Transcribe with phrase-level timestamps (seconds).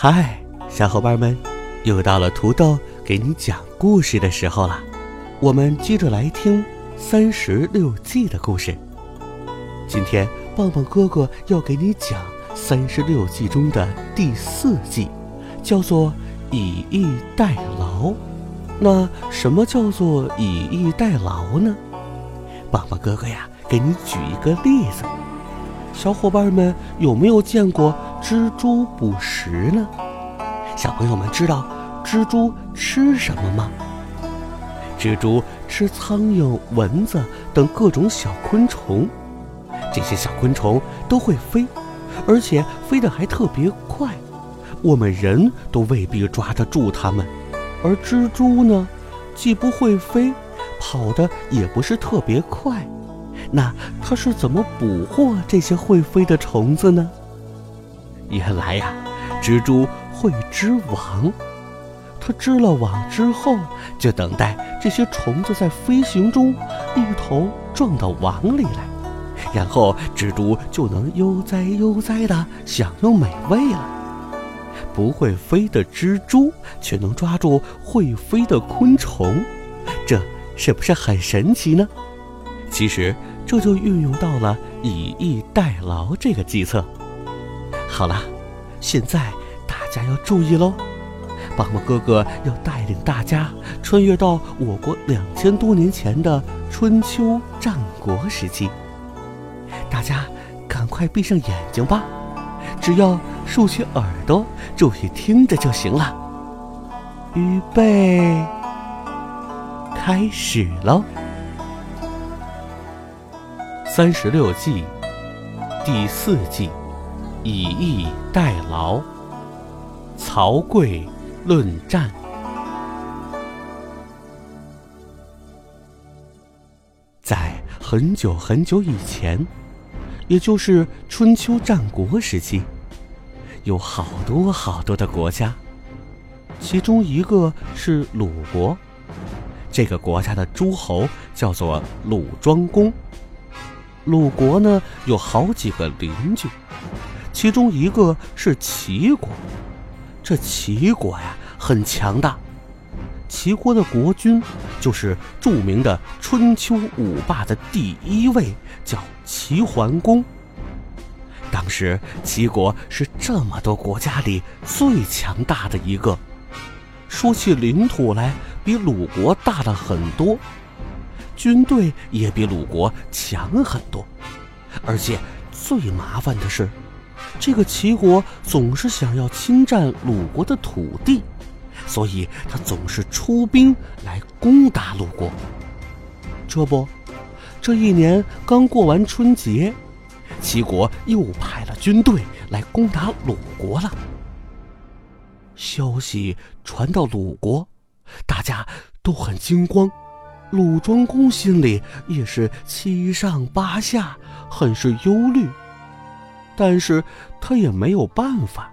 [0.00, 1.36] 嗨，小伙伴们，
[1.82, 4.78] 又到了土豆给你讲故事的时候了。
[5.40, 6.64] 我们接着来听
[6.96, 8.78] 三十六计的故事。
[9.88, 10.24] 今天，
[10.56, 12.16] 棒棒哥哥要给你讲
[12.54, 15.08] 三十六计中的第四计，
[15.64, 16.12] 叫做
[16.52, 17.04] 以逸
[17.36, 18.14] 待劳。
[18.78, 21.74] 那什么叫做以逸待劳呢？
[22.70, 25.02] 棒棒哥哥呀，给你举一个例子。
[25.92, 29.86] 小伙伴们有没有见过蜘蛛捕食呢？
[30.76, 31.64] 小朋友们知道
[32.04, 33.70] 蜘蛛吃什么吗？
[34.98, 37.22] 蜘蛛吃苍蝇、蚊子
[37.54, 39.08] 等各种小昆虫。
[39.94, 41.66] 这些小昆虫都会飞，
[42.26, 44.10] 而且飞得还特别快，
[44.82, 47.24] 我们人都未必抓得住它们。
[47.82, 48.86] 而蜘蛛呢，
[49.34, 50.32] 既不会飞。
[50.80, 52.86] 跑的也不是特别快，
[53.50, 57.10] 那它是怎么捕获这些会飞的虫子呢？
[58.28, 58.92] 原来呀，
[59.42, 61.32] 蜘蛛会织网，
[62.20, 63.56] 它织了网之后，
[63.98, 66.54] 就等待这些虫子在飞行中
[66.94, 68.86] 一头撞到网里来，
[69.54, 73.88] 然后蜘蛛就能悠哉悠哉地享用美味了。
[74.94, 79.44] 不会飞的蜘蛛却能抓住会飞的昆虫，
[80.06, 80.20] 这。
[80.60, 81.86] 是不是很神奇呢？
[82.68, 83.14] 其实
[83.46, 86.84] 这就运用到了以逸待劳这个计策。
[87.88, 88.22] 好了，
[88.80, 89.18] 现在
[89.66, 90.74] 大家要注意喽！
[91.56, 93.48] 棒棒哥哥要带领大家
[93.82, 96.40] 穿越到我国两千多年前的
[96.70, 98.70] 春秋战国时期。
[99.90, 100.24] 大家
[100.68, 102.04] 赶快闭上眼睛吧，
[102.80, 104.46] 只要竖起耳朵，
[104.76, 106.14] 注意听着就行了。
[107.34, 108.46] 预备。
[109.96, 111.02] 开始喽！
[113.84, 114.84] 三十六计，
[115.84, 116.70] 第四计，
[117.48, 119.00] 以逸待劳。
[120.18, 121.08] 曹刿
[121.46, 122.12] 论战。
[127.22, 129.46] 在很久很久以前，
[130.26, 132.62] 也就是春秋战国时期，
[133.64, 135.54] 有好多好多的国家，
[136.60, 138.76] 其中一个是鲁国。
[139.72, 142.92] 这个国家的诸侯叫做鲁庄公。
[144.04, 146.48] 鲁国呢有好几个邻居，
[147.40, 149.28] 其中一个是齐国。
[150.24, 152.36] 这齐国呀很强大，
[153.28, 154.42] 齐国的国君
[154.80, 158.52] 就是著名的春秋五霸的第一位，
[158.84, 160.24] 叫齐桓公。
[161.52, 166.18] 当时齐国是这么多国家里最强大的一个。
[167.08, 168.34] 说起领土来，
[168.64, 170.36] 比鲁国大了很多，
[171.36, 174.04] 军队也比鲁国强很多，
[174.84, 175.16] 而且
[175.52, 176.68] 最麻烦的是，
[177.40, 181.22] 这个齐国总是想要侵占鲁国的土地，
[181.86, 185.30] 所以他总是出兵来攻打鲁国。
[186.46, 186.86] 这不，
[187.60, 189.72] 这一年刚过完春节，
[190.40, 193.90] 齐国又派了军队来攻打鲁国了。
[195.54, 197.66] 消息传到鲁国，
[198.26, 198.66] 大家
[199.02, 199.90] 都很惊慌，
[200.50, 204.16] 鲁庄公心里也是七上八下，
[204.50, 205.46] 很是忧虑。
[206.58, 207.02] 但是
[207.40, 208.68] 他也没有办法，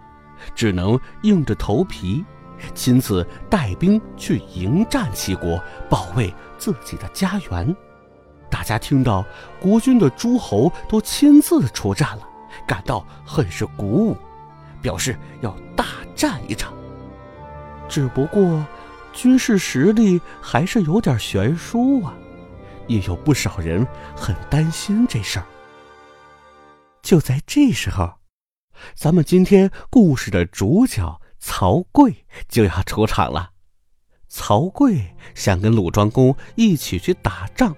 [0.55, 2.25] 只能硬着头皮，
[2.73, 7.75] 亲自带兵去迎战齐国，保卫自己的家园。
[8.49, 9.23] 大家听到
[9.59, 12.27] 国君的诸侯都亲自出战了，
[12.65, 14.17] 感到很是鼓舞。
[14.81, 15.85] 表示要大
[16.15, 16.73] 战一场，
[17.87, 18.65] 只不过
[19.13, 22.13] 军事实力还是有点悬殊啊，
[22.87, 23.85] 也有不少人
[24.15, 25.45] 很担心这事儿。
[27.05, 28.15] 就在这时候，
[28.95, 32.11] 咱们今天故事的主角曹刿
[32.49, 33.51] 就要出场了。
[34.27, 34.99] 曹刿
[35.35, 37.75] 想跟鲁庄公一起去打仗，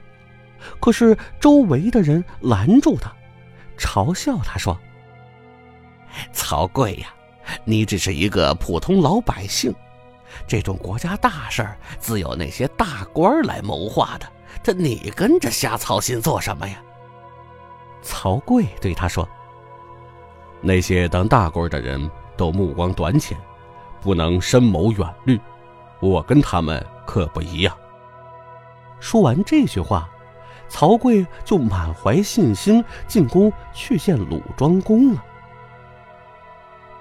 [0.79, 3.13] 可是周围的人拦住他，
[3.77, 4.79] 嘲笑他说。
[6.31, 7.13] 曹刿呀，
[7.65, 9.75] 你只是一个普通老百姓，
[10.47, 14.31] 这种国家大事儿自有那些大官来谋划的，
[14.63, 16.81] 这你跟着瞎操心做什么呀？
[18.07, 19.27] 曹刿对他说
[20.62, 23.38] ：“那些当大官的人都目光短浅，
[24.00, 25.38] 不能深谋远虑。
[26.00, 27.77] 我跟他们可不一样。
[29.01, 30.09] 说完这句话，
[30.69, 35.21] 曹刿就满怀信心进宫去见鲁庄公了。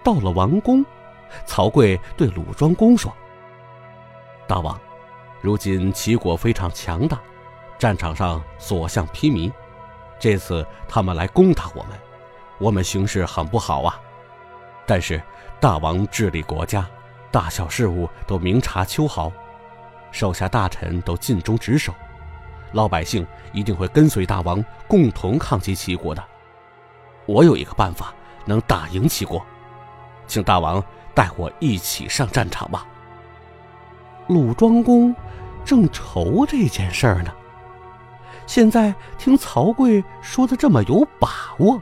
[0.03, 0.85] 到了王宫，
[1.45, 3.13] 曹刿对鲁庄公说
[4.49, 4.77] ：“大王，
[5.41, 7.21] 如今齐国非常强大，
[7.79, 9.53] 战场上所向披靡。
[10.19, 11.99] 这次他们来攻打我们，
[12.59, 14.01] 我们形势很不好啊。
[14.87, 15.21] 但是
[15.61, 16.87] 大王治理国家。”
[17.29, 19.31] 大小事务都明察秋毫，
[20.11, 21.93] 手下大臣都尽忠职守，
[22.73, 26.25] 老百姓一定会跟随大王共同抗击齐国的。
[27.27, 28.15] 我有一个办法
[28.47, 29.45] 能打赢齐国，
[30.27, 30.83] 请大王
[31.13, 32.87] 带我一起上战场吧。
[34.29, 35.15] 鲁庄公
[35.63, 37.31] 正愁这件事儿呢，
[38.47, 41.81] 现在听曹刿说的这么有把握，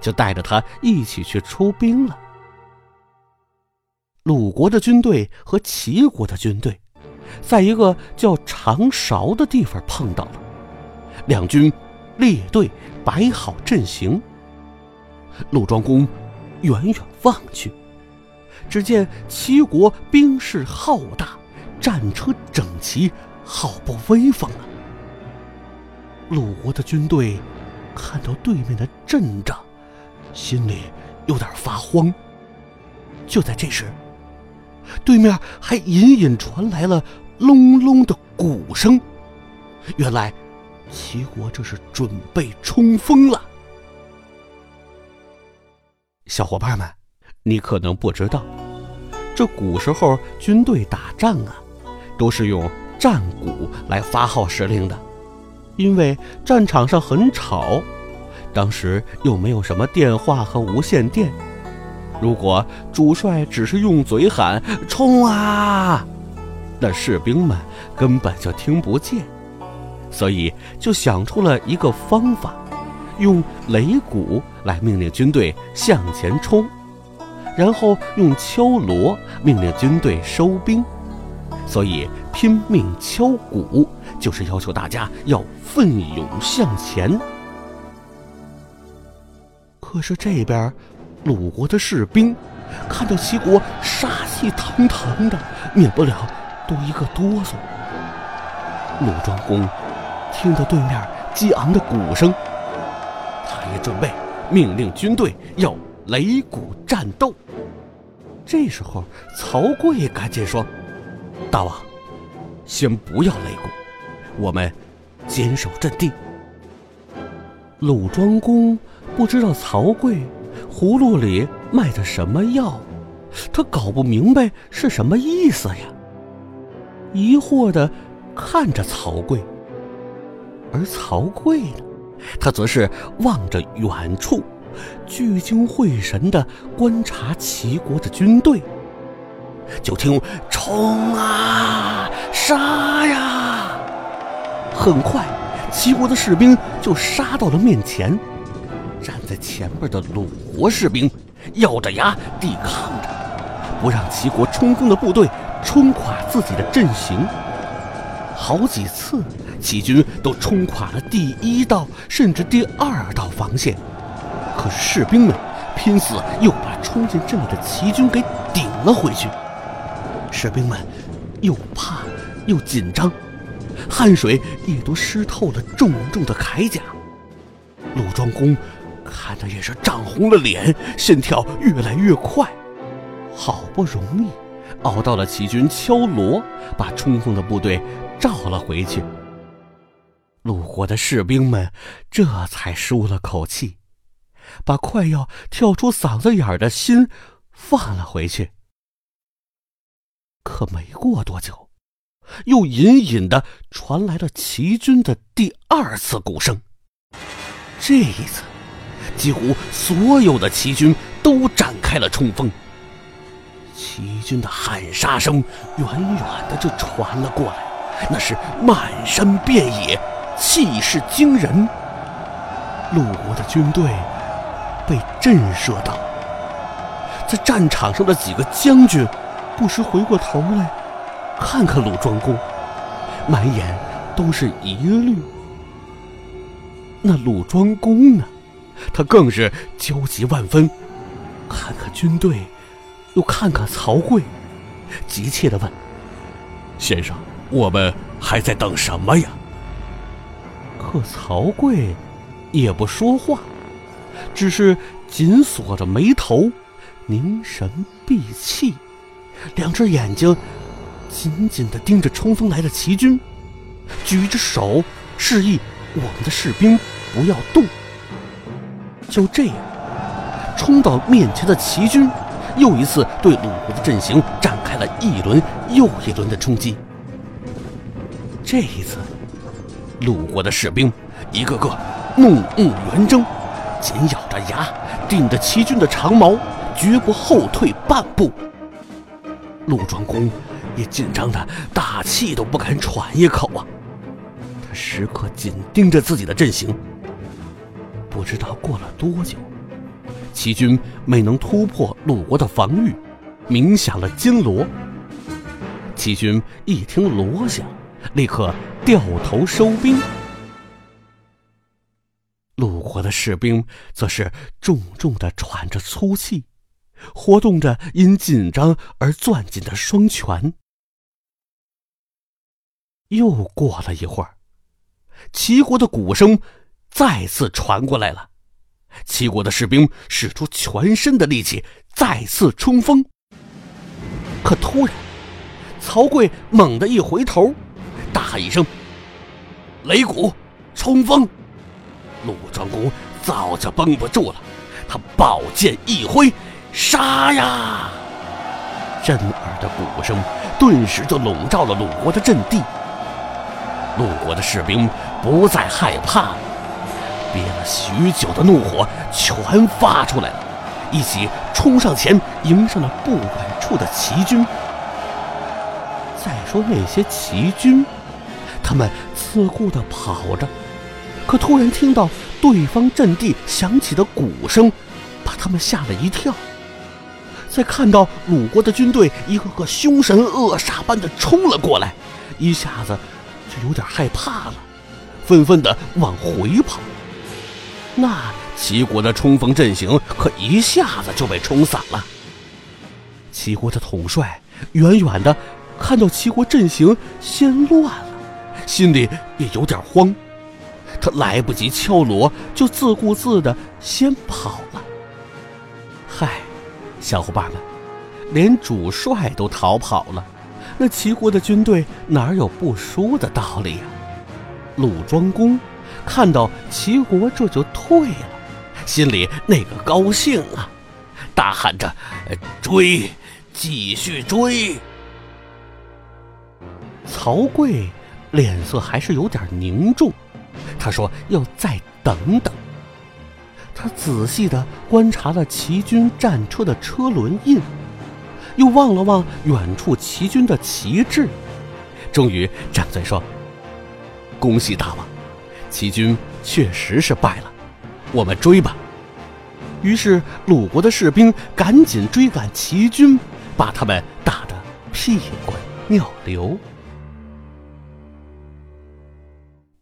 [0.00, 2.18] 就带着他一起去出兵了。
[4.22, 6.78] 鲁国的军队和齐国的军队，
[7.40, 10.32] 在一个叫长勺的地方碰到了。
[11.26, 11.72] 两军
[12.16, 12.70] 列队
[13.04, 14.20] 摆好阵型。
[15.50, 16.06] 鲁庄公
[16.62, 17.72] 远远望去，
[18.68, 21.30] 只见齐国兵势浩大，
[21.80, 23.10] 战车整齐，
[23.44, 24.67] 好不威风啊！
[26.30, 27.38] 鲁国的军队
[27.94, 29.58] 看到对面的阵仗，
[30.32, 30.82] 心里
[31.26, 32.12] 有点发慌。
[33.26, 33.90] 就在这时，
[35.04, 37.02] 对面还隐隐传来了
[37.38, 39.00] 隆隆的鼓声，
[39.96, 40.32] 原来
[40.90, 43.42] 齐国这是准备冲锋了。
[46.26, 46.86] 小伙伴们，
[47.42, 48.44] 你可能不知道，
[49.34, 51.56] 这古时候军队打仗啊，
[52.18, 54.98] 都是用战鼓来发号施令的，
[55.78, 57.80] 因为战场上很吵，
[58.52, 61.32] 当时又没有什么电话和无线电。
[62.20, 66.04] 如果主帅只是用嘴喊“冲啊”，
[66.80, 67.56] 那士兵们
[67.96, 69.24] 根本就听不见，
[70.10, 72.54] 所以就想出了一个方法，
[73.20, 76.66] 用擂鼓来命令军队向前冲，
[77.56, 80.84] 然后用敲锣命令军队收兵。
[81.68, 87.18] 所以拼命敲鼓，就是要求大家要奋勇向前。
[89.80, 90.72] 可是这边……
[91.24, 92.34] 鲁国的士兵
[92.88, 95.36] 看到齐国杀气腾腾的，
[95.74, 96.24] 免不了
[96.68, 97.54] 都一个哆嗦。
[99.00, 99.68] 鲁庄公
[100.32, 102.32] 听到对面激昂的鼓声，
[103.44, 104.12] 他也准备
[104.48, 105.74] 命令军队要
[106.06, 107.34] 擂鼓战斗。
[108.46, 109.02] 这时候，
[109.36, 110.64] 曹刿赶紧说
[111.50, 111.74] ：“大王，
[112.64, 113.68] 先不要擂鼓，
[114.38, 114.72] 我们
[115.26, 116.10] 坚守阵地。”
[117.80, 118.78] 鲁庄公
[119.16, 120.18] 不知道曹刿。
[120.72, 122.80] 葫芦里卖的什么药？
[123.52, 125.76] 他搞不明白是什么意思呀！
[127.12, 127.88] 疑惑的
[128.34, 129.40] 看着曹刿，
[130.72, 131.84] 而曹刿呢，
[132.40, 132.90] 他则是
[133.20, 134.42] 望着远处，
[135.06, 136.44] 聚精会神的
[136.76, 138.60] 观察齐国的军队。
[139.82, 140.20] 就听
[140.50, 143.34] “冲啊，杀呀！”
[144.88, 145.22] 很快，
[145.70, 148.18] 齐国的士兵就杀到了面前。
[149.02, 150.26] 站在前边的鲁
[150.56, 151.10] 国士兵
[151.54, 153.08] 咬着牙抵抗着，
[153.82, 155.28] 不让齐国冲锋的部队
[155.62, 157.18] 冲垮自己的阵型。
[158.34, 159.22] 好几次，
[159.60, 163.76] 齐军都冲垮了第一道甚至第二道防线，
[164.56, 165.36] 可是士兵们
[165.76, 168.22] 拼死又把冲进阵里的齐军给
[168.54, 169.28] 顶了回去。
[170.30, 170.78] 士兵们
[171.40, 171.98] 又怕
[172.46, 173.12] 又紧张，
[173.88, 176.82] 汗水也都湿透了重重的铠甲。
[177.94, 178.56] 鲁庄公。
[179.10, 182.46] 看的也是涨红了脸，心跳越来越快。
[183.34, 184.28] 好不容易
[184.82, 186.42] 熬到了齐军敲锣，
[186.76, 187.80] 把冲锋的部队
[188.20, 189.02] 召了回去。
[190.42, 191.72] 鲁国的士兵们
[192.10, 193.78] 这才舒了口气，
[194.62, 197.08] 把快要跳出嗓子眼的心
[197.50, 198.50] 放了回去。
[200.42, 201.67] 可没过多久，
[202.44, 206.60] 又隐隐的传来了齐军的第二次鼓声。
[207.80, 208.42] 这一次。
[209.16, 210.94] 几乎所有的齐军
[211.24, 212.48] 都展开了冲锋。
[213.74, 215.42] 齐军的喊杀声
[215.76, 219.98] 远远的就传了过来，那是满山遍野，
[220.38, 221.68] 气势惊人。
[222.92, 223.90] 鲁国的军队
[224.86, 225.98] 被震慑到，
[227.26, 229.04] 在战场上的几个将军
[229.56, 230.70] 不时回过头来
[231.40, 232.36] 看看鲁庄公，
[233.28, 233.78] 满眼
[234.16, 235.16] 都是疑虑。
[237.00, 238.24] 那鲁庄公呢？
[238.92, 240.68] 他更是焦急万分，
[241.48, 242.42] 看看军队，
[243.14, 244.22] 又看看曹刿，
[245.06, 245.72] 急切地问
[246.78, 247.16] ：“先生，
[247.50, 249.28] 我们还在等什么呀？”
[250.78, 251.94] 可曹刿
[252.52, 253.40] 也不说话，
[254.32, 254.76] 只是
[255.08, 256.50] 紧锁着眉头，
[257.06, 257.70] 凝神
[258.06, 258.74] 闭气，
[259.56, 260.36] 两只眼睛
[261.08, 263.18] 紧紧地盯着冲锋来的齐军，
[264.04, 264.82] 举着手
[265.16, 265.58] 示意
[265.94, 266.78] 我们的士兵
[267.14, 267.64] 不要动。
[269.08, 269.54] 就这样，
[270.56, 272.08] 冲到面前的齐军
[272.56, 276.76] 又一次对鲁国的阵型展开了一轮又一轮的冲击。
[278.44, 278.98] 这一次。
[280.02, 280.92] 鲁国的士兵
[281.32, 281.76] 一个个
[282.16, 283.24] 怒目圆睁，
[283.80, 284.64] 紧咬着牙，
[285.08, 286.36] 顶着齐军的长矛，
[286.76, 288.30] 绝不后退半步。
[289.66, 290.30] 陆庄公
[290.78, 293.66] 也紧张的大气都不敢喘一口啊！
[294.66, 296.74] 他时刻紧盯着自己的阵型。
[298.08, 299.36] 不知道过了多久，
[300.32, 302.94] 齐军没能突破鲁国的防御，
[303.48, 304.66] 鸣响了金锣。
[305.94, 307.66] 齐军一听锣响，
[308.14, 308.54] 立刻。
[308.84, 309.98] 掉头收兵，
[312.54, 314.32] 鲁国的士兵则是
[314.62, 316.44] 重重的喘着粗气，
[317.14, 320.54] 活动着因紧张而攥紧的双拳。
[323.08, 324.34] 又过了一会儿，
[325.32, 326.38] 齐国的鼓声
[326.90, 328.28] 再次传过来了，
[329.06, 333.04] 齐国的士兵使出全身的力气再次冲锋。
[334.44, 334.94] 可突然，
[335.80, 337.54] 曹刿猛地一回头。
[338.12, 338.64] 大喊一声
[339.84, 340.32] ：“擂鼓，
[340.74, 341.26] 冲锋！”
[342.26, 342.90] 鲁庄公
[343.22, 344.40] 早就绷不住了，
[344.88, 346.32] 他宝剑一挥，
[346.72, 347.90] 杀呀！
[349.02, 350.22] 震耳的鼓声
[350.58, 352.62] 顿时就笼罩了鲁国的阵地。
[353.98, 354.88] 鲁国的士兵
[355.22, 356.36] 不再害怕了，
[357.34, 359.36] 憋了许久的怒火全
[359.80, 360.36] 发出来了，
[360.90, 363.28] 一起冲上前迎上了不远
[363.60, 364.46] 处的齐军。
[366.24, 367.84] 再说那些齐军。
[368.62, 370.46] 他们自顾地跑着，
[371.26, 372.06] 可突然听到
[372.38, 374.70] 对方阵地响起的鼓声，
[375.24, 376.34] 把他们吓了一跳。
[377.48, 381.94] 再看到鲁国的军队一个个凶神恶煞般的冲了过来，
[382.36, 382.94] 一下子
[383.48, 384.54] 就有点害怕了，
[385.24, 386.78] 纷纷的往回跑。
[387.94, 392.04] 那齐国的冲锋阵型可一下子就被冲散了。
[393.32, 394.40] 齐国的统帅
[394.72, 395.36] 远远的
[395.78, 398.06] 看到齐国阵型先乱了。
[398.66, 400.14] 心里也有点慌，
[401.00, 404.82] 他来不及敲锣，就自顾自的先跑了。
[406.08, 406.40] 嗨，
[407.00, 407.60] 小伙伴们，
[408.32, 410.24] 连主帅都逃跑了，
[410.78, 413.82] 那齐国的军队哪有不输的道理呀？
[414.76, 415.58] 鲁庄公
[416.06, 418.26] 看到齐国这就退了，
[418.86, 420.70] 心里那个高兴啊，
[421.34, 421.92] 大喊着
[422.62, 423.10] ：“追，
[423.52, 424.76] 继续追！”
[427.04, 427.88] 曹刿。
[428.30, 430.12] 脸色还是有点凝重，
[430.78, 432.52] 他说：“要再等等。”
[433.74, 437.58] 他仔细的观察了齐军战车的车轮印，
[438.58, 441.28] 又望了望远处齐军的旗帜，
[442.12, 443.22] 终于张嘴说
[444.40, 445.06] ：“恭喜大王，
[445.70, 447.52] 齐军确实是败了，
[448.12, 448.76] 我们追吧。”
[449.80, 453.16] 于是鲁国的士兵赶紧追赶齐军，
[453.56, 454.56] 把他们打得
[454.92, 456.58] 屁滚尿流。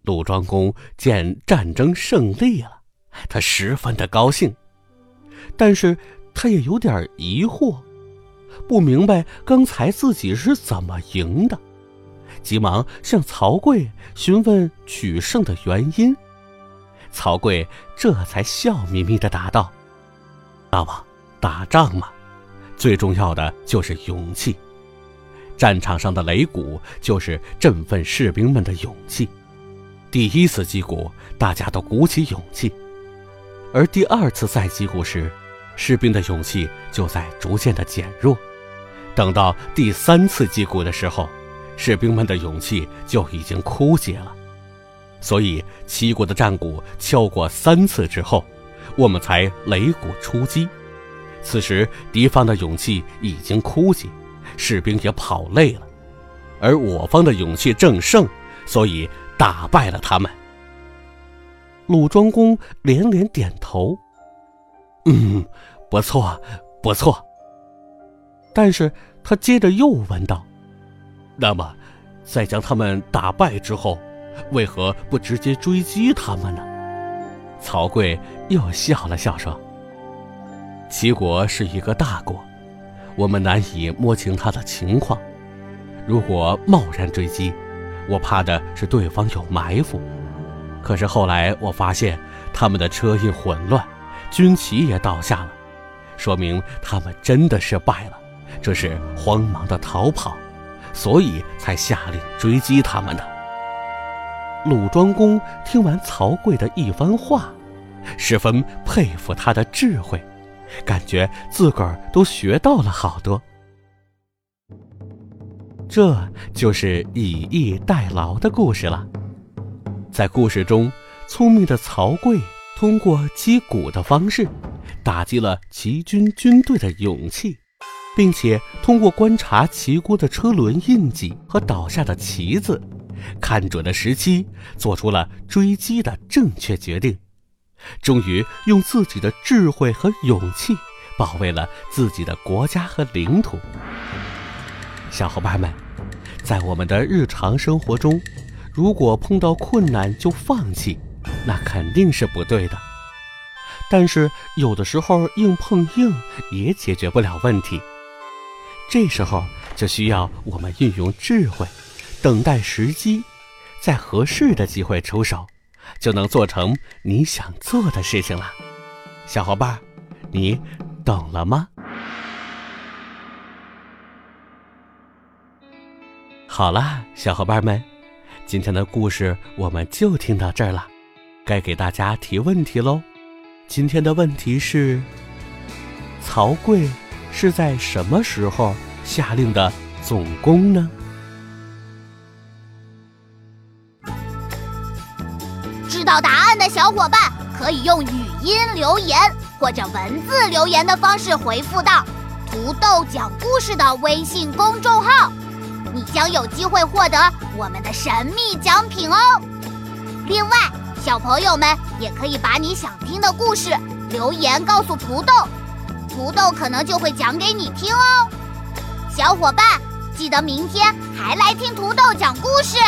[0.03, 2.83] 鲁庄公见战争胜利了，
[3.27, 4.55] 他十分的高兴，
[5.57, 5.97] 但是
[6.35, 7.79] 他也有点疑惑，
[8.69, 11.59] 不明白刚才自己是怎么赢的，
[12.43, 16.17] 急忙向曹刿询问取胜的原因。
[17.13, 19.71] 曹刿这才笑眯眯的答道
[20.69, 21.05] ：“大王，
[21.41, 22.09] 打仗嘛，
[22.77, 24.55] 最重要的就是勇气，
[25.57, 29.29] 战场上的擂鼓就是振奋士兵们的勇气。”
[30.11, 32.71] 第一次击鼓，大家都鼓起勇气；
[33.73, 35.31] 而第二次再击鼓时，
[35.77, 38.37] 士兵的勇气就在逐渐的减弱。
[39.15, 41.29] 等到第三次击鼓的时候，
[41.77, 44.35] 士兵们的勇气就已经枯竭了。
[45.21, 48.45] 所以，齐国的战鼓敲过三次之后，
[48.97, 50.69] 我们才擂鼓出击。
[51.43, 54.09] 此时，敌方的勇气已经枯竭，
[54.57, 55.83] 士兵也跑累了，
[56.61, 58.27] 而我方的勇气正盛，
[58.67, 59.09] 所以。
[59.39, 60.31] 打败了他们。
[61.89, 63.95] 鲁庄公连连点头，
[65.07, 65.45] 嗯，
[65.89, 66.41] 不错，
[66.83, 67.25] 不错。
[68.53, 68.91] 但是
[69.23, 70.45] 他接着又问道
[71.37, 71.75] ：“那么，
[72.25, 73.99] 在将他们打败之后，
[74.53, 76.63] 为何不直接追击他们呢？”
[77.61, 79.59] 曹刿又笑了笑说
[80.91, 82.43] ：“齐国是一个大国，
[83.17, 85.19] 我们难以摸清他的情况。
[86.07, 87.53] 如果贸然追击，
[88.09, 90.01] 我怕的是对方有埋伏。
[90.83, 92.19] 可是后来我发现，
[92.53, 93.85] 他们的车印混乱，
[94.31, 95.53] 军旗也倒下了，
[96.17, 98.19] 说明他们真的是败了，
[98.61, 100.37] 这是慌忙的逃跑，
[100.93, 103.27] 所以才下令追击他们的。
[104.65, 107.53] 鲁庄公听完曹刿的一番话，
[108.19, 110.21] 十分佩服他的智慧，
[110.85, 113.41] 感觉自个儿都学到了好多。
[115.89, 116.17] 这
[116.53, 119.07] 就是以逸待劳的故事了。
[120.11, 120.91] 在故事中，
[121.29, 122.41] 聪明的曹刿
[122.77, 124.47] 通过击鼓的方式，
[125.03, 127.57] 打击了齐军军队的勇气，
[128.15, 132.79] 并且通过观察齐国的车轮印记和倒下的旗子。
[133.41, 137.17] 看准了时机，做出了追击的正确决定，
[138.03, 140.77] 终于用自己的智慧和勇气
[141.17, 143.59] 保卫了自己的国家和领土。
[145.11, 145.73] 小伙伴们，
[146.43, 148.21] 在我们的日常生活中，
[148.71, 150.99] 如果碰到困难就放弃，
[151.47, 152.79] 那肯定是不对的。
[153.89, 156.15] 但是有的时候硬碰硬
[156.51, 157.81] 也解决不了问题，
[158.91, 159.45] 这时候
[159.77, 161.67] 就需要我们运用智慧。
[162.23, 163.23] 等待时机，
[163.81, 165.47] 在合适的机会出手，
[166.01, 168.51] 就能做成你想做的事情了。
[169.27, 169.79] 小伙伴，
[170.33, 170.61] 你
[171.05, 171.69] 懂了吗？
[176.49, 177.81] 好啦，小伙伴们，
[178.47, 180.89] 今天的故事我们就听到这儿了，
[181.47, 183.01] 该给大家提问题喽。
[183.69, 185.01] 今天的问题是：
[186.21, 186.91] 曹刿
[187.31, 188.75] 是在什么时候
[189.05, 189.73] 下令的
[190.03, 190.91] 总攻呢？
[195.89, 199.17] 知道答案的小伙伴可以用语音留言
[199.61, 202.05] 或者文字留言的方式回复到
[202.51, 205.31] “土豆讲故事”的微信公众号，
[205.95, 207.17] 你将有机会获得
[207.57, 209.17] 我们的神秘奖品哦。
[210.27, 210.51] 另外，
[211.07, 211.69] 小朋友们
[212.01, 213.71] 也可以把你想听的故事
[214.11, 215.33] 留言告诉土豆，
[216.09, 218.29] 土豆可能就会讲给你听哦。
[219.17, 219.65] 小伙伴，
[220.19, 222.79] 记得明天还来听土豆讲故事。